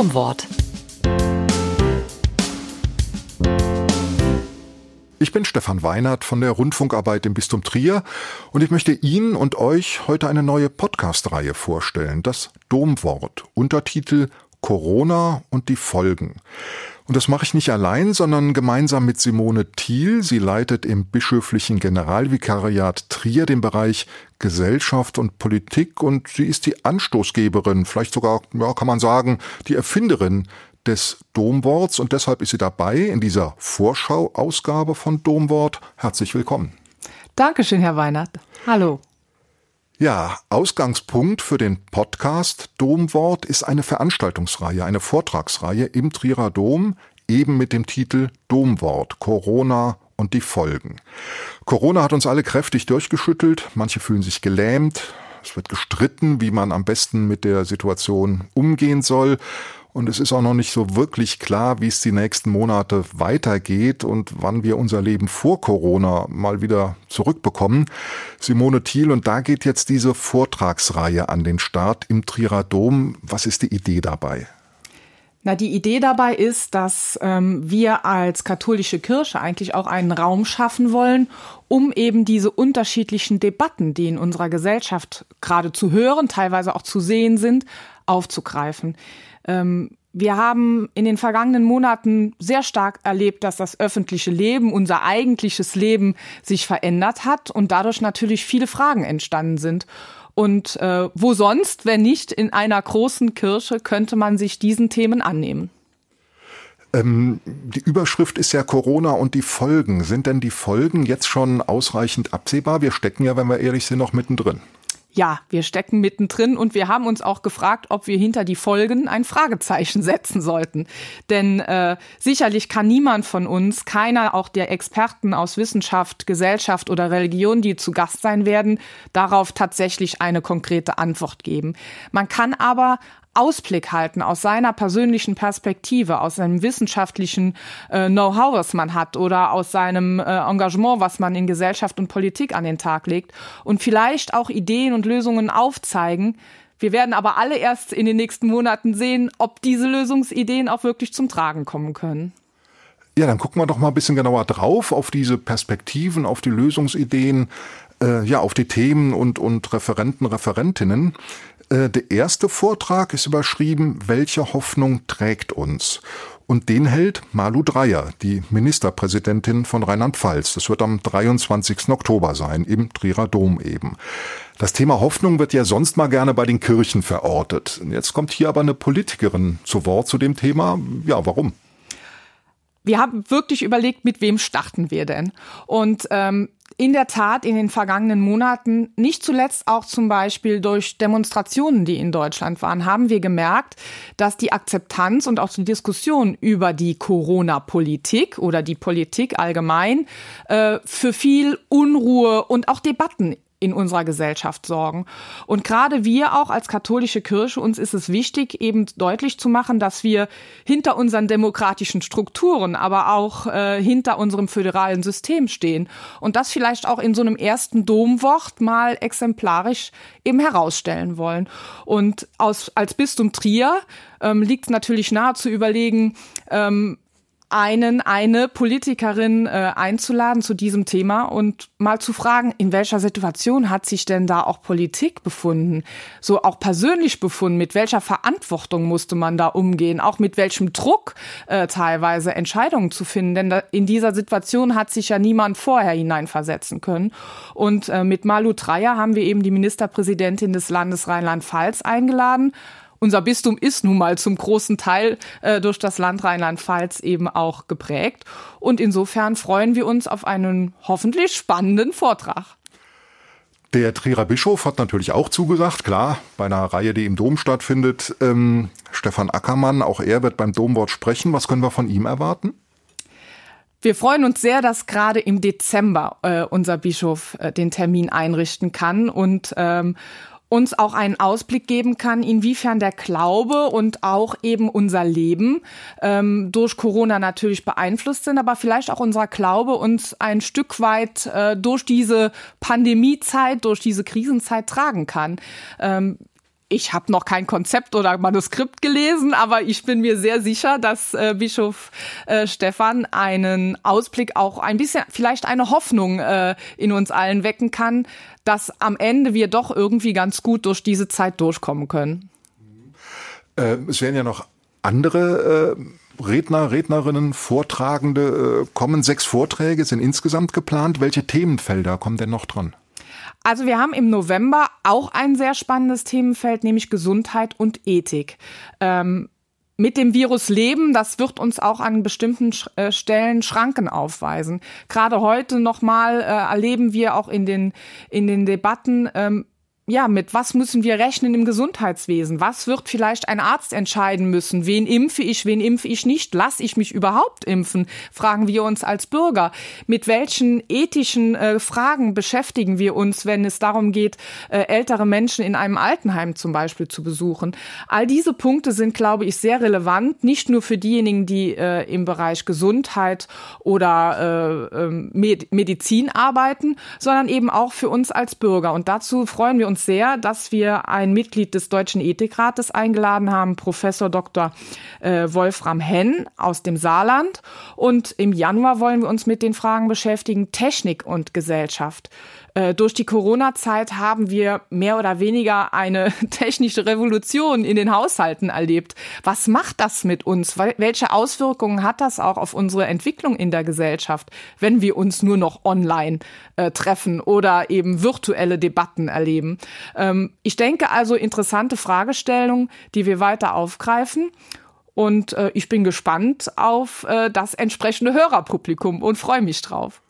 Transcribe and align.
Domwort. 0.00 0.48
Ich 5.18 5.30
bin 5.30 5.44
Stefan 5.44 5.82
Weinert 5.82 6.24
von 6.24 6.40
der 6.40 6.52
Rundfunkarbeit 6.52 7.26
im 7.26 7.34
Bistum 7.34 7.62
Trier 7.62 8.02
und 8.50 8.62
ich 8.62 8.70
möchte 8.70 8.92
Ihnen 8.92 9.36
und 9.36 9.56
euch 9.56 10.08
heute 10.08 10.30
eine 10.30 10.42
neue 10.42 10.70
Podcast-Reihe 10.70 11.52
vorstellen, 11.52 12.22
das 12.22 12.48
Domwort, 12.70 13.44
Untertitel 13.52 14.28
Corona 14.62 15.42
und 15.50 15.68
die 15.68 15.76
Folgen. 15.76 16.36
Und 17.10 17.16
das 17.16 17.26
mache 17.26 17.42
ich 17.42 17.54
nicht 17.54 17.70
allein, 17.70 18.14
sondern 18.14 18.54
gemeinsam 18.54 19.04
mit 19.04 19.20
Simone 19.20 19.72
Thiel. 19.72 20.22
Sie 20.22 20.38
leitet 20.38 20.86
im 20.86 21.06
bischöflichen 21.06 21.80
Generalvikariat 21.80 23.10
Trier 23.10 23.46
den 23.46 23.60
Bereich 23.60 24.06
Gesellschaft 24.38 25.18
und 25.18 25.36
Politik 25.36 26.04
und 26.04 26.28
sie 26.28 26.44
ist 26.44 26.66
die 26.66 26.84
Anstoßgeberin, 26.84 27.84
vielleicht 27.84 28.14
sogar, 28.14 28.42
ja, 28.54 28.74
kann 28.74 28.86
man 28.86 29.00
sagen, 29.00 29.38
die 29.66 29.74
Erfinderin 29.74 30.46
des 30.86 31.18
Domworts 31.32 31.98
und 31.98 32.12
deshalb 32.12 32.42
ist 32.42 32.50
sie 32.50 32.58
dabei 32.58 32.98
in 32.98 33.20
dieser 33.20 33.54
Vorschau-Ausgabe 33.58 34.94
von 34.94 35.20
Domwort. 35.24 35.80
Herzlich 35.96 36.36
willkommen. 36.36 36.74
Dankeschön, 37.34 37.80
Herr 37.80 37.96
Weinert. 37.96 38.30
Hallo. 38.68 39.00
Ja, 40.02 40.38
Ausgangspunkt 40.48 41.42
für 41.42 41.58
den 41.58 41.84
Podcast 41.90 42.70
Domwort 42.78 43.44
ist 43.44 43.64
eine 43.64 43.82
Veranstaltungsreihe, 43.82 44.82
eine 44.82 44.98
Vortragsreihe 44.98 45.84
im 45.84 46.10
Trierer 46.10 46.50
Dom, 46.50 46.96
eben 47.28 47.58
mit 47.58 47.74
dem 47.74 47.84
Titel 47.84 48.30
Domwort 48.48 49.18
Corona 49.18 49.98
und 50.16 50.32
die 50.32 50.40
Folgen. 50.40 50.96
Corona 51.66 52.02
hat 52.02 52.14
uns 52.14 52.26
alle 52.26 52.42
kräftig 52.42 52.86
durchgeschüttelt, 52.86 53.68
manche 53.74 54.00
fühlen 54.00 54.22
sich 54.22 54.40
gelähmt, 54.40 55.12
es 55.44 55.54
wird 55.54 55.68
gestritten, 55.68 56.40
wie 56.40 56.50
man 56.50 56.72
am 56.72 56.86
besten 56.86 57.28
mit 57.28 57.44
der 57.44 57.66
Situation 57.66 58.48
umgehen 58.54 59.02
soll. 59.02 59.36
Und 59.92 60.08
es 60.08 60.20
ist 60.20 60.32
auch 60.32 60.42
noch 60.42 60.54
nicht 60.54 60.70
so 60.72 60.94
wirklich 60.94 61.38
klar, 61.38 61.80
wie 61.80 61.88
es 61.88 62.00
die 62.00 62.12
nächsten 62.12 62.50
Monate 62.50 63.04
weitergeht 63.12 64.04
und 64.04 64.32
wann 64.36 64.62
wir 64.62 64.78
unser 64.78 65.02
Leben 65.02 65.26
vor 65.26 65.60
Corona 65.60 66.26
mal 66.28 66.62
wieder 66.62 66.96
zurückbekommen. 67.08 67.86
Simone 68.38 68.84
Thiel, 68.84 69.10
und 69.10 69.26
da 69.26 69.40
geht 69.40 69.64
jetzt 69.64 69.88
diese 69.88 70.14
Vortragsreihe 70.14 71.28
an 71.28 71.42
den 71.42 71.58
Start 71.58 72.06
im 72.08 72.24
Trierer 72.24 72.62
Dom. 72.62 73.16
Was 73.22 73.46
ist 73.46 73.62
die 73.62 73.74
Idee 73.74 74.00
dabei? 74.00 74.46
Na, 75.42 75.54
die 75.54 75.72
Idee 75.72 76.00
dabei 76.00 76.34
ist, 76.34 76.74
dass 76.74 77.18
ähm, 77.22 77.70
wir 77.70 78.04
als 78.04 78.44
katholische 78.44 78.98
Kirche 78.98 79.40
eigentlich 79.40 79.74
auch 79.74 79.86
einen 79.86 80.12
Raum 80.12 80.44
schaffen 80.44 80.92
wollen, 80.92 81.28
um 81.66 81.92
eben 81.92 82.26
diese 82.26 82.50
unterschiedlichen 82.50 83.40
Debatten, 83.40 83.94
die 83.94 84.08
in 84.08 84.18
unserer 84.18 84.50
Gesellschaft 84.50 85.24
gerade 85.40 85.72
zu 85.72 85.92
hören, 85.92 86.28
teilweise 86.28 86.76
auch 86.76 86.82
zu 86.82 87.00
sehen 87.00 87.38
sind, 87.38 87.64
aufzugreifen. 88.04 88.96
Ähm, 89.50 89.90
wir 90.12 90.36
haben 90.36 90.88
in 90.94 91.04
den 91.04 91.16
vergangenen 91.16 91.62
Monaten 91.62 92.34
sehr 92.38 92.62
stark 92.62 92.98
erlebt, 93.04 93.44
dass 93.44 93.56
das 93.56 93.78
öffentliche 93.78 94.30
Leben, 94.30 94.72
unser 94.72 95.02
eigentliches 95.02 95.76
Leben 95.76 96.14
sich 96.42 96.66
verändert 96.66 97.24
hat 97.24 97.50
und 97.50 97.70
dadurch 97.70 98.00
natürlich 98.00 98.44
viele 98.44 98.66
Fragen 98.66 99.04
entstanden 99.04 99.58
sind. 99.58 99.86
Und 100.34 100.76
äh, 100.76 101.08
wo 101.14 101.34
sonst, 101.34 101.86
wenn 101.86 102.02
nicht 102.02 102.32
in 102.32 102.52
einer 102.52 102.80
großen 102.80 103.34
Kirche, 103.34 103.78
könnte 103.78 104.16
man 104.16 104.38
sich 104.38 104.58
diesen 104.58 104.88
Themen 104.88 105.22
annehmen? 105.22 105.70
Ähm, 106.92 107.40
die 107.44 107.80
Überschrift 107.80 108.36
ist 108.38 108.52
ja 108.52 108.64
Corona 108.64 109.12
und 109.12 109.34
die 109.34 109.42
Folgen. 109.42 110.02
Sind 110.02 110.26
denn 110.26 110.40
die 110.40 110.50
Folgen 110.50 111.06
jetzt 111.06 111.26
schon 111.26 111.62
ausreichend 111.62 112.32
absehbar? 112.32 112.82
Wir 112.82 112.90
stecken 112.90 113.24
ja, 113.24 113.36
wenn 113.36 113.48
wir 113.48 113.60
ehrlich 113.60 113.86
sind, 113.86 113.98
noch 113.98 114.12
mittendrin 114.12 114.60
ja, 115.12 115.40
wir 115.48 115.62
stecken 115.62 116.00
mittendrin 116.00 116.56
und 116.56 116.74
wir 116.74 116.88
haben 116.88 117.06
uns 117.06 117.20
auch 117.20 117.42
gefragt, 117.42 117.86
ob 117.88 118.06
wir 118.06 118.16
hinter 118.16 118.44
die 118.44 118.56
Folgen 118.56 119.08
ein 119.08 119.24
Fragezeichen 119.24 120.02
setzen 120.10 120.40
sollten. 120.40 120.86
Denn 121.28 121.60
äh, 121.60 121.96
sicherlich 122.18 122.68
kann 122.68 122.86
niemand 122.86 123.26
von 123.26 123.46
uns, 123.46 123.84
keiner 123.84 124.34
auch 124.34 124.48
der 124.48 124.70
Experten 124.70 125.34
aus 125.34 125.56
Wissenschaft, 125.56 126.26
Gesellschaft 126.26 126.90
oder 126.90 127.10
Religion, 127.10 127.62
die 127.62 127.76
zu 127.76 127.90
Gast 127.90 128.22
sein 128.22 128.46
werden, 128.46 128.78
darauf 129.12 129.52
tatsächlich 129.52 130.20
eine 130.20 130.42
konkrete 130.42 130.98
Antwort 130.98 131.42
geben. 131.42 131.74
Man 132.12 132.28
kann 132.28 132.54
aber 132.54 132.98
Ausblick 133.40 133.90
halten 133.90 134.20
aus 134.20 134.42
seiner 134.42 134.74
persönlichen 134.74 135.34
Perspektive, 135.34 136.20
aus 136.20 136.36
seinem 136.36 136.60
wissenschaftlichen 136.60 137.56
äh, 137.88 138.08
Know-how, 138.08 138.52
was 138.52 138.74
man 138.74 138.92
hat 138.92 139.16
oder 139.16 139.52
aus 139.52 139.72
seinem 139.72 140.20
äh, 140.20 140.22
Engagement, 140.22 141.00
was 141.00 141.18
man 141.18 141.34
in 141.34 141.46
Gesellschaft 141.46 141.98
und 141.98 142.08
Politik 142.08 142.54
an 142.54 142.64
den 142.64 142.76
Tag 142.76 143.06
legt 143.06 143.32
und 143.64 143.82
vielleicht 143.82 144.34
auch 144.34 144.50
Ideen 144.50 144.92
und 144.92 145.06
Lösungen 145.06 145.48
aufzeigen. 145.48 146.36
Wir 146.78 146.92
werden 146.92 147.14
aber 147.14 147.38
alle 147.38 147.56
erst 147.56 147.94
in 147.94 148.04
den 148.04 148.16
nächsten 148.16 148.46
Monaten 148.46 148.92
sehen, 148.92 149.30
ob 149.38 149.62
diese 149.62 149.88
Lösungsideen 149.88 150.68
auch 150.68 150.84
wirklich 150.84 151.14
zum 151.14 151.28
Tragen 151.28 151.64
kommen 151.64 151.94
können. 151.94 152.32
Ja, 153.18 153.26
dann 153.26 153.38
gucken 153.38 153.60
wir 153.60 153.66
doch 153.66 153.78
mal 153.78 153.88
ein 153.88 153.94
bisschen 153.94 154.16
genauer 154.16 154.44
drauf 154.44 154.92
auf 154.92 155.10
diese 155.10 155.36
Perspektiven, 155.36 156.24
auf 156.26 156.40
die 156.40 156.50
Lösungsideen, 156.50 157.48
äh, 158.02 158.24
ja, 158.24 158.40
auf 158.40 158.54
die 158.54 158.66
Themen 158.66 159.12
und, 159.12 159.38
und 159.38 159.72
Referenten, 159.72 160.26
Referentinnen. 160.26 161.14
Äh, 161.70 161.88
der 161.88 162.10
erste 162.10 162.48
Vortrag 162.48 163.14
ist 163.14 163.26
überschrieben, 163.26 163.98
welche 164.06 164.52
Hoffnung 164.52 165.06
trägt 165.06 165.52
uns? 165.52 166.00
Und 166.46 166.68
den 166.68 166.86
hält 166.86 167.22
Malu 167.32 167.62
Dreyer, 167.62 168.08
die 168.22 168.42
Ministerpräsidentin 168.50 169.64
von 169.64 169.84
Rheinland-Pfalz. 169.84 170.54
Das 170.54 170.68
wird 170.68 170.82
am 170.82 171.00
23. 171.00 171.88
Oktober 171.90 172.34
sein, 172.34 172.64
im 172.64 172.92
Trierer 172.92 173.28
Dom 173.28 173.60
eben. 173.60 173.96
Das 174.58 174.72
Thema 174.72 174.98
Hoffnung 174.98 175.38
wird 175.38 175.52
ja 175.52 175.64
sonst 175.64 175.96
mal 175.96 176.08
gerne 176.08 176.34
bei 176.34 176.46
den 176.46 176.58
Kirchen 176.58 177.02
verortet. 177.02 177.80
Jetzt 177.88 178.14
kommt 178.14 178.32
hier 178.32 178.48
aber 178.48 178.62
eine 178.62 178.74
Politikerin 178.74 179.60
zu 179.62 179.86
Wort 179.86 180.08
zu 180.08 180.18
dem 180.18 180.34
Thema. 180.34 180.80
Ja, 181.06 181.24
warum? 181.24 181.52
Wir 182.82 182.98
haben 182.98 183.28
wirklich 183.30 183.62
überlegt, 183.62 184.04
mit 184.04 184.20
wem 184.20 184.38
starten 184.38 184.90
wir 184.90 185.04
denn? 185.06 185.32
Und 185.66 186.08
ähm, 186.10 186.48
in 186.76 186.92
der 186.94 187.06
Tat 187.06 187.44
in 187.44 187.56
den 187.56 187.68
vergangenen 187.68 188.20
Monaten, 188.20 188.92
nicht 188.96 189.22
zuletzt 189.22 189.66
auch 189.66 189.84
zum 189.84 190.08
Beispiel 190.08 190.60
durch 190.60 190.96
Demonstrationen, 190.96 191.84
die 191.84 191.96
in 191.96 192.10
Deutschland 192.10 192.62
waren, 192.62 192.86
haben 192.86 193.10
wir 193.10 193.20
gemerkt, 193.20 193.76
dass 194.16 194.38
die 194.38 194.52
Akzeptanz 194.52 195.26
und 195.26 195.40
auch 195.40 195.50
die 195.50 195.64
Diskussion 195.64 196.38
über 196.40 196.72
die 196.72 196.94
Corona-Politik 196.94 198.38
oder 198.38 198.62
die 198.62 198.76
Politik 198.76 199.38
allgemein 199.38 200.06
äh, 200.48 200.78
für 200.86 201.12
viel 201.12 201.58
Unruhe 201.68 202.44
und 202.44 202.68
auch 202.68 202.80
Debatten 202.80 203.36
in 203.60 203.74
unserer 203.74 204.04
Gesellschaft 204.04 204.64
sorgen. 204.64 205.04
Und 205.46 205.64
gerade 205.64 206.04
wir 206.04 206.34
auch 206.34 206.48
als 206.48 206.66
katholische 206.66 207.20
Kirche, 207.20 207.60
uns 207.60 207.78
ist 207.78 207.92
es 207.92 208.08
wichtig, 208.08 208.60
eben 208.60 208.86
deutlich 208.96 209.38
zu 209.38 209.50
machen, 209.50 209.78
dass 209.78 210.02
wir 210.02 210.28
hinter 210.64 210.96
unseren 210.96 211.28
demokratischen 211.28 212.00
Strukturen, 212.00 212.74
aber 212.74 213.12
auch 213.12 213.46
äh, 213.46 213.82
hinter 213.82 214.18
unserem 214.18 214.48
föderalen 214.48 215.02
System 215.02 215.46
stehen. 215.46 215.88
Und 216.20 216.36
das 216.36 216.50
vielleicht 216.50 216.88
auch 216.88 216.98
in 216.98 217.14
so 217.14 217.20
einem 217.20 217.36
ersten 217.36 217.84
Domwort 217.84 218.62
mal 218.62 218.96
exemplarisch 219.00 219.92
eben 220.24 220.40
herausstellen 220.40 221.18
wollen. 221.18 221.48
Und 221.84 222.28
aus, 222.38 222.72
als 222.74 222.94
Bistum 222.94 223.32
Trier 223.32 223.80
ähm, 224.22 224.42
liegt 224.42 224.70
natürlich 224.70 225.12
nahe 225.12 225.34
zu 225.34 225.50
überlegen, 225.50 226.14
ähm, 226.50 226.98
einen, 227.50 228.00
eine 228.00 228.48
Politikerin 228.48 229.46
äh, 229.46 229.72
einzuladen 229.74 230.40
zu 230.40 230.54
diesem 230.54 230.84
Thema 230.84 231.24
und 231.24 231.68
mal 231.78 231.98
zu 231.98 232.12
fragen, 232.12 232.54
in 232.58 232.72
welcher 232.72 233.00
Situation 233.00 233.70
hat 233.70 233.86
sich 233.86 234.04
denn 234.04 234.26
da 234.26 234.42
auch 234.42 234.62
Politik 234.62 235.22
befunden, 235.22 235.82
so 236.20 236.42
auch 236.42 236.60
persönlich 236.60 237.20
befunden, 237.20 237.58
mit 237.58 237.74
welcher 237.74 238.00
Verantwortung 238.00 238.84
musste 238.84 239.16
man 239.16 239.36
da 239.36 239.48
umgehen, 239.48 240.00
auch 240.00 240.18
mit 240.18 240.36
welchem 240.36 240.72
Druck 240.72 241.14
äh, 241.48 241.66
teilweise 241.66 242.34
Entscheidungen 242.34 242.92
zu 242.92 243.04
finden, 243.04 243.34
denn 243.34 243.50
da, 243.50 243.62
in 243.72 243.84
dieser 243.84 244.14
Situation 244.14 244.76
hat 244.76 244.90
sich 244.90 245.08
ja 245.08 245.18
niemand 245.18 245.58
vorher 245.58 245.92
hineinversetzen 245.92 246.80
können. 246.80 247.12
Und 247.54 247.88
äh, 247.88 248.04
mit 248.04 248.24
Malu 248.24 248.52
Dreyer 248.52 248.96
haben 248.96 249.16
wir 249.16 249.22
eben 249.24 249.42
die 249.42 249.50
Ministerpräsidentin 249.50 250.52
des 250.52 250.70
Landes 250.70 251.08
Rheinland-Pfalz 251.08 251.82
eingeladen 251.82 252.52
unser 253.00 253.22
Bistum 253.22 253.58
ist 253.58 253.82
nun 253.82 253.98
mal 253.98 254.16
zum 254.18 254.36
großen 254.36 254.76
Teil 254.76 255.18
äh, 255.40 255.60
durch 255.60 255.78
das 255.78 255.98
Land 255.98 256.22
Rheinland-Pfalz 256.22 257.00
eben 257.00 257.26
auch 257.28 257.66
geprägt. 257.66 258.24
Und 258.60 258.80
insofern 258.80 259.36
freuen 259.36 259.74
wir 259.74 259.86
uns 259.86 260.06
auf 260.06 260.26
einen 260.26 260.74
hoffentlich 260.82 261.34
spannenden 261.34 261.92
Vortrag. 261.92 262.56
Der 263.72 263.94
Trierer 263.94 264.24
Bischof 264.24 264.64
hat 264.64 264.78
natürlich 264.78 265.12
auch 265.12 265.28
zugesagt, 265.28 265.84
klar, 265.84 266.18
bei 266.36 266.46
einer 266.46 266.64
Reihe, 266.64 266.92
die 266.92 267.06
im 267.06 267.16
Dom 267.16 267.36
stattfindet. 267.36 268.16
Ähm, 268.20 268.68
Stefan 268.90 269.30
Ackermann, 269.30 269.80
auch 269.80 270.00
er 270.00 270.22
wird 270.22 270.36
beim 270.36 270.52
Domwort 270.52 270.90
sprechen. 270.90 271.32
Was 271.32 271.48
können 271.48 271.62
wir 271.62 271.70
von 271.70 271.88
ihm 271.88 272.04
erwarten? 272.04 272.52
Wir 273.80 273.94
freuen 273.94 274.24
uns 274.24 274.42
sehr, 274.42 274.60
dass 274.60 274.86
gerade 274.86 275.20
im 275.20 275.40
Dezember 275.40 276.18
äh, 276.22 276.42
unser 276.42 276.76
Bischof 276.76 277.36
äh, 277.38 277.50
den 277.50 277.70
Termin 277.70 278.10
einrichten 278.10 278.72
kann 278.72 279.08
und 279.08 279.54
ähm, 279.56 279.96
uns 280.50 280.76
auch 280.78 280.94
einen 280.94 281.18
Ausblick 281.18 281.68
geben 281.68 281.96
kann, 281.96 282.22
inwiefern 282.24 282.80
der 282.80 282.90
Glaube 282.90 283.70
und 283.70 284.02
auch 284.02 284.34
eben 284.42 284.68
unser 284.68 285.04
Leben 285.04 285.62
ähm, 286.02 286.50
durch 286.50 286.76
Corona 286.76 287.20
natürlich 287.20 287.64
beeinflusst 287.64 288.24
sind, 288.24 288.36
aber 288.36 288.56
vielleicht 288.56 288.90
auch 288.90 288.98
unser 288.98 289.28
Glaube 289.28 289.76
uns 289.76 290.20
ein 290.20 290.40
Stück 290.40 290.80
weit 290.80 291.26
äh, 291.26 291.56
durch 291.56 291.84
diese 291.84 292.32
Pandemiezeit, 292.58 293.64
durch 293.64 293.78
diese 293.78 294.02
Krisenzeit 294.02 294.66
tragen 294.66 295.06
kann. 295.06 295.36
Ähm, 295.78 296.18
ich 296.70 296.92
habe 296.92 297.12
noch 297.12 297.24
kein 297.24 297.46
Konzept 297.46 297.94
oder 297.94 298.16
Manuskript 298.16 298.80
gelesen, 298.80 299.34
aber 299.34 299.62
ich 299.62 299.82
bin 299.84 300.00
mir 300.00 300.16
sehr 300.16 300.40
sicher, 300.40 300.78
dass 300.78 301.12
äh, 301.14 301.34
Bischof 301.36 301.90
äh, 302.26 302.46
Stefan 302.46 303.06
einen 303.06 303.76
Ausblick 303.84 304.36
auch 304.36 304.58
ein 304.58 304.76
bisschen, 304.76 305.02
vielleicht 305.10 305.46
eine 305.46 305.70
Hoffnung 305.70 306.20
äh, 306.20 306.54
in 306.76 306.92
uns 306.92 307.10
allen 307.10 307.42
wecken 307.42 307.72
kann, 307.72 308.06
dass 308.44 308.72
am 308.80 308.96
Ende 308.96 309.34
wir 309.34 309.48
doch 309.48 309.74
irgendwie 309.74 310.12
ganz 310.12 310.42
gut 310.42 310.64
durch 310.64 310.82
diese 310.82 311.08
Zeit 311.08 311.40
durchkommen 311.40 311.88
können. 311.88 312.30
Äh, 313.56 313.76
es 313.88 314.00
werden 314.00 314.14
ja 314.14 314.22
noch 314.22 314.46
andere 314.82 315.76
äh, 315.76 316.22
Redner, 316.22 316.70
Rednerinnen, 316.70 317.32
Vortragende 317.32 318.62
äh, 318.62 318.66
kommen. 318.74 319.02
Sechs 319.02 319.24
Vorträge 319.24 319.84
sind 319.84 319.98
insgesamt 319.98 320.52
geplant. 320.52 321.00
Welche 321.00 321.26
Themenfelder 321.26 321.98
kommen 321.98 322.16
denn 322.16 322.30
noch 322.30 322.46
dran? 322.46 322.76
Also 323.42 323.66
wir 323.66 323.78
haben 323.78 323.92
im 323.92 324.10
November 324.10 324.68
auch 324.82 325.12
ein 325.12 325.34
sehr 325.34 325.54
spannendes 325.54 326.04
Themenfeld, 326.04 326.62
nämlich 326.62 326.90
Gesundheit 326.90 327.54
und 327.58 327.80
Ethik. 327.86 328.36
Ähm, 328.80 329.28
mit 329.80 329.96
dem 329.96 330.12
Virus 330.12 330.50
leben, 330.50 330.92
das 330.92 331.18
wird 331.18 331.40
uns 331.40 331.58
auch 331.58 331.80
an 331.80 332.02
bestimmten 332.02 332.50
äh, 332.76 332.92
Stellen 332.92 333.40
Schranken 333.40 333.88
aufweisen. 333.88 334.60
Gerade 334.88 335.22
heute 335.22 335.58
nochmal 335.58 336.20
äh, 336.20 336.24
erleben 336.24 336.92
wir 336.92 337.14
auch 337.14 337.28
in 337.28 337.46
den, 337.46 337.72
in 338.10 338.26
den 338.26 338.44
Debatten, 338.44 339.08
ähm, 339.14 339.46
ja, 339.90 340.08
mit 340.08 340.32
was 340.32 340.54
müssen 340.54 340.84
wir 340.84 340.98
rechnen 340.98 341.34
im 341.34 341.44
Gesundheitswesen? 341.44 342.40
Was 342.40 342.66
wird 342.66 342.88
vielleicht 342.88 343.28
ein 343.28 343.40
Arzt 343.40 343.72
entscheiden 343.72 344.30
müssen? 344.30 344.64
Wen 344.64 344.86
impfe 344.86 345.22
ich, 345.22 345.44
wen 345.46 345.60
impfe 345.60 345.88
ich 345.88 346.06
nicht? 346.06 346.34
Lass 346.34 346.60
ich 346.60 346.76
mich 346.76 346.92
überhaupt 346.92 347.44
impfen? 347.44 347.86
Fragen 348.12 348.46
wir 348.46 348.62
uns 348.62 348.84
als 348.84 349.06
Bürger. 349.06 349.52
Mit 349.86 350.06
welchen 350.06 350.62
ethischen 350.68 351.34
äh, 351.34 351.58
Fragen 351.58 352.14
beschäftigen 352.14 352.78
wir 352.78 352.94
uns, 352.94 353.26
wenn 353.26 353.44
es 353.44 353.58
darum 353.58 353.92
geht, 353.92 354.16
äh, 354.48 354.60
ältere 354.60 355.06
Menschen 355.06 355.44
in 355.44 355.54
einem 355.54 355.76
Altenheim 355.76 356.36
zum 356.36 356.52
Beispiel 356.52 356.88
zu 356.88 357.02
besuchen? 357.02 357.56
All 357.88 358.06
diese 358.06 358.32
Punkte 358.32 358.72
sind, 358.72 358.94
glaube 358.94 359.24
ich, 359.24 359.36
sehr 359.36 359.60
relevant, 359.60 360.22
nicht 360.22 360.48
nur 360.48 360.62
für 360.62 360.78
diejenigen, 360.78 361.26
die 361.26 361.56
äh, 361.56 361.82
im 361.92 362.04
Bereich 362.04 362.44
Gesundheit 362.44 363.26
oder 363.60 364.70
äh, 364.72 364.84
ähm, 364.84 365.10
Med 365.12 365.52
Medizin 365.52 366.08
arbeiten, 366.10 366.76
sondern 366.98 367.28
eben 367.28 367.50
auch 367.50 367.72
für 367.72 367.88
uns 367.88 368.10
als 368.10 368.34
Bürger. 368.34 368.72
Und 368.72 368.88
dazu 368.88 369.26
freuen 369.26 369.58
wir 369.58 369.66
uns 369.66 369.79
uns 369.80 369.86
sehr, 369.86 370.16
dass 370.18 370.52
wir 370.52 370.88
ein 370.88 371.12
Mitglied 371.12 371.54
des 371.54 371.68
Deutschen 371.68 372.00
Ethikrates 372.00 372.70
eingeladen 372.70 373.30
haben, 373.30 373.56
Professor 373.56 374.10
Dr. 374.10 374.52
Äh, 375.00 375.28
Wolfram 375.32 375.80
Henn 375.80 376.26
aus 376.36 376.62
dem 376.62 376.76
Saarland. 376.76 377.40
Und 377.76 378.14
im 378.18 378.32
Januar 378.32 378.80
wollen 378.80 379.02
wir 379.02 379.08
uns 379.08 379.26
mit 379.26 379.42
den 379.42 379.54
Fragen 379.54 379.88
beschäftigen, 379.88 380.52
Technik 380.52 381.06
und 381.06 381.32
Gesellschaft. 381.32 382.10
Äh, 382.54 382.74
durch 382.74 382.94
die 382.94 383.04
Corona-Zeit 383.04 383.94
haben 383.94 384.30
wir 384.30 384.62
mehr 384.70 384.98
oder 384.98 385.20
weniger 385.20 385.72
eine 385.74 386.12
technische 386.30 386.86
Revolution 386.86 387.64
in 387.64 387.76
den 387.76 387.94
Haushalten 387.94 388.48
erlebt. 388.48 388.94
Was 389.22 389.46
macht 389.46 389.80
das 389.80 390.04
mit 390.04 390.26
uns? 390.26 390.58
Welche 390.58 391.12
Auswirkungen 391.12 391.82
hat 391.82 392.00
das 392.00 392.18
auch 392.18 392.36
auf 392.36 392.54
unsere 392.54 392.86
Entwicklung 392.86 393.36
in 393.36 393.50
der 393.50 393.64
Gesellschaft, 393.64 394.30
wenn 394.58 394.80
wir 394.80 394.96
uns 394.96 395.22
nur 395.22 395.36
noch 395.36 395.64
online 395.64 396.18
äh, 396.56 396.70
treffen 396.70 397.20
oder 397.20 397.70
eben 397.70 398.02
virtuelle 398.02 398.58
Debatten 398.58 399.08
erleben? 399.08 399.58
Ähm, 399.96 400.32
ich 400.42 400.56
denke 400.56 400.90
also 400.90 401.14
interessante 401.14 401.76
Fragestellungen, 401.76 402.70
die 402.94 403.06
wir 403.06 403.20
weiter 403.20 403.54
aufgreifen. 403.54 404.30
Und 404.94 405.32
äh, 405.34 405.50
ich 405.54 405.68
bin 405.68 405.84
gespannt 405.84 406.52
auf 406.56 407.04
äh, 407.04 407.30
das 407.30 407.54
entsprechende 407.54 408.12
Hörerpublikum 408.12 409.02
und 409.02 409.16
freue 409.16 409.40
mich 409.40 409.62
drauf. 409.62 410.02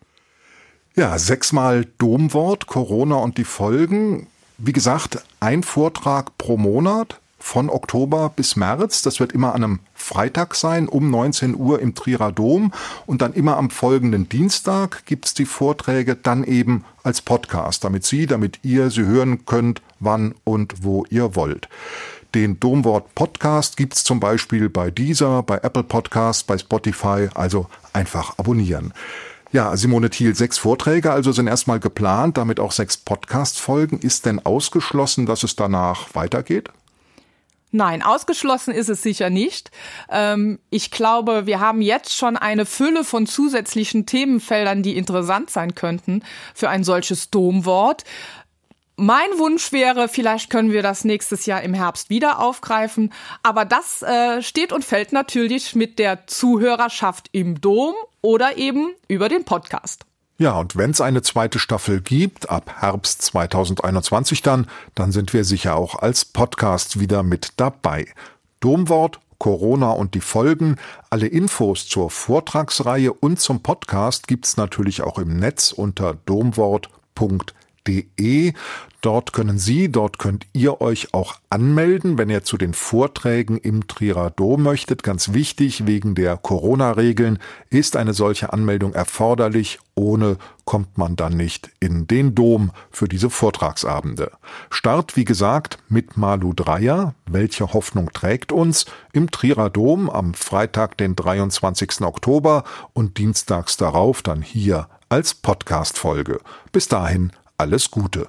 Ja, 1.00 1.18
sechsmal 1.18 1.86
Domwort, 1.96 2.66
Corona 2.66 3.14
und 3.14 3.38
die 3.38 3.44
Folgen. 3.44 4.26
Wie 4.58 4.74
gesagt, 4.74 5.24
ein 5.40 5.62
Vortrag 5.62 6.36
pro 6.36 6.58
Monat 6.58 7.18
von 7.38 7.70
Oktober 7.70 8.30
bis 8.36 8.54
März. 8.54 9.00
Das 9.00 9.18
wird 9.18 9.32
immer 9.32 9.54
an 9.54 9.64
einem 9.64 9.78
Freitag 9.94 10.54
sein, 10.54 10.88
um 10.88 11.10
19 11.10 11.56
Uhr 11.56 11.80
im 11.80 11.94
Trierer 11.94 12.32
Dom. 12.32 12.74
Und 13.06 13.22
dann 13.22 13.32
immer 13.32 13.56
am 13.56 13.70
folgenden 13.70 14.28
Dienstag 14.28 15.06
gibt's 15.06 15.32
die 15.32 15.46
Vorträge 15.46 16.16
dann 16.16 16.44
eben 16.44 16.84
als 17.02 17.22
Podcast, 17.22 17.82
damit 17.82 18.04
Sie, 18.04 18.26
damit 18.26 18.58
ihr 18.62 18.90
sie 18.90 19.06
hören 19.06 19.46
könnt, 19.46 19.80
wann 20.00 20.34
und 20.44 20.84
wo 20.84 21.06
ihr 21.08 21.34
wollt. 21.34 21.70
Den 22.34 22.60
Domwort 22.60 23.14
Podcast 23.14 23.78
gibt's 23.78 24.04
zum 24.04 24.20
Beispiel 24.20 24.68
bei 24.68 24.90
Deezer, 24.90 25.42
bei 25.44 25.56
Apple 25.62 25.82
Podcasts, 25.82 26.44
bei 26.44 26.58
Spotify, 26.58 27.30
also 27.32 27.70
einfach 27.94 28.38
abonnieren. 28.38 28.92
Ja, 29.52 29.76
Simone 29.76 30.10
Thiel, 30.10 30.36
sechs 30.36 30.58
Vorträge 30.58 31.10
also 31.10 31.32
sind 31.32 31.48
erstmal 31.48 31.80
geplant, 31.80 32.36
damit 32.36 32.60
auch 32.60 32.70
sechs 32.70 32.96
Podcast-Folgen. 32.96 33.98
Ist 33.98 34.24
denn 34.26 34.44
ausgeschlossen, 34.46 35.26
dass 35.26 35.42
es 35.42 35.56
danach 35.56 36.14
weitergeht? 36.14 36.68
Nein, 37.72 38.02
ausgeschlossen 38.02 38.72
ist 38.72 38.88
es 38.88 39.02
sicher 39.02 39.28
nicht. 39.28 39.72
Ähm, 40.08 40.60
ich 40.70 40.92
glaube, 40.92 41.46
wir 41.46 41.58
haben 41.58 41.82
jetzt 41.82 42.16
schon 42.16 42.36
eine 42.36 42.64
Fülle 42.64 43.02
von 43.02 43.26
zusätzlichen 43.26 44.06
Themenfeldern, 44.06 44.84
die 44.84 44.96
interessant 44.96 45.50
sein 45.50 45.74
könnten 45.74 46.22
für 46.54 46.68
ein 46.68 46.84
solches 46.84 47.30
Domwort. 47.30 48.04
Mein 48.94 49.30
Wunsch 49.36 49.72
wäre, 49.72 50.08
vielleicht 50.08 50.50
können 50.50 50.70
wir 50.70 50.82
das 50.82 51.04
nächstes 51.04 51.46
Jahr 51.46 51.62
im 51.62 51.74
Herbst 51.74 52.08
wieder 52.08 52.38
aufgreifen. 52.38 53.12
Aber 53.42 53.64
das 53.64 54.02
äh, 54.02 54.42
steht 54.42 54.72
und 54.72 54.84
fällt 54.84 55.12
natürlich 55.12 55.74
mit 55.74 55.98
der 55.98 56.28
Zuhörerschaft 56.28 57.28
im 57.32 57.60
Dom 57.60 57.94
oder 58.22 58.56
eben 58.56 58.94
über 59.08 59.28
den 59.28 59.44
Podcast. 59.44 60.04
Ja, 60.38 60.58
und 60.58 60.76
wenn 60.76 60.90
es 60.90 61.00
eine 61.00 61.22
zweite 61.22 61.58
Staffel 61.58 62.00
gibt, 62.00 62.48
ab 62.48 62.72
Herbst 62.80 63.22
2021 63.22 64.40
dann, 64.42 64.66
dann 64.94 65.12
sind 65.12 65.32
wir 65.34 65.44
sicher 65.44 65.76
auch 65.76 65.96
als 65.96 66.24
Podcast 66.24 66.98
wieder 66.98 67.22
mit 67.22 67.52
dabei. 67.56 68.06
Domwort, 68.60 69.20
Corona 69.38 69.90
und 69.90 70.14
die 70.14 70.20
Folgen. 70.20 70.76
Alle 71.10 71.26
Infos 71.26 71.86
zur 71.88 72.10
Vortragsreihe 72.10 73.12
und 73.12 73.40
zum 73.40 73.62
Podcast 73.62 74.28
gibt's 74.28 74.56
natürlich 74.56 75.02
auch 75.02 75.18
im 75.18 75.36
Netz 75.36 75.72
unter 75.72 76.14
domwort.de 76.14 76.90
www.ftf.de. 77.84 78.52
Dort 79.02 79.32
können 79.32 79.58
Sie, 79.58 79.90
dort 79.90 80.18
könnt 80.18 80.46
ihr 80.52 80.82
euch 80.82 81.14
auch 81.14 81.36
anmelden, 81.48 82.18
wenn 82.18 82.28
ihr 82.28 82.44
zu 82.44 82.58
den 82.58 82.74
Vorträgen 82.74 83.56
im 83.56 83.86
Trierer 83.88 84.28
Dom 84.28 84.62
möchtet. 84.62 85.02
Ganz 85.02 85.32
wichtig, 85.32 85.86
wegen 85.86 86.14
der 86.14 86.36
Corona-Regeln 86.36 87.38
ist 87.70 87.96
eine 87.96 88.12
solche 88.12 88.52
Anmeldung 88.52 88.92
erforderlich. 88.92 89.78
Ohne 89.94 90.36
kommt 90.66 90.98
man 90.98 91.16
dann 91.16 91.34
nicht 91.34 91.70
in 91.80 92.08
den 92.08 92.34
Dom 92.34 92.72
für 92.90 93.08
diese 93.08 93.30
Vortragsabende. 93.30 94.32
Start, 94.68 95.16
wie 95.16 95.24
gesagt, 95.24 95.78
mit 95.88 96.18
Malu 96.18 96.52
Dreier. 96.52 97.14
Welche 97.26 97.72
Hoffnung 97.72 98.12
trägt 98.12 98.52
uns? 98.52 98.84
Im 99.14 99.30
Trierer 99.30 99.70
Dom 99.70 100.10
am 100.10 100.34
Freitag, 100.34 100.98
den 100.98 101.16
23. 101.16 102.02
Oktober 102.02 102.64
und 102.92 103.16
dienstags 103.16 103.78
darauf 103.78 104.20
dann 104.20 104.42
hier 104.42 104.88
als 105.08 105.34
Podcast-Folge. 105.34 106.38
Bis 106.70 106.86
dahin 106.86 107.32
alles 107.60 107.90
Gute. 107.90 108.26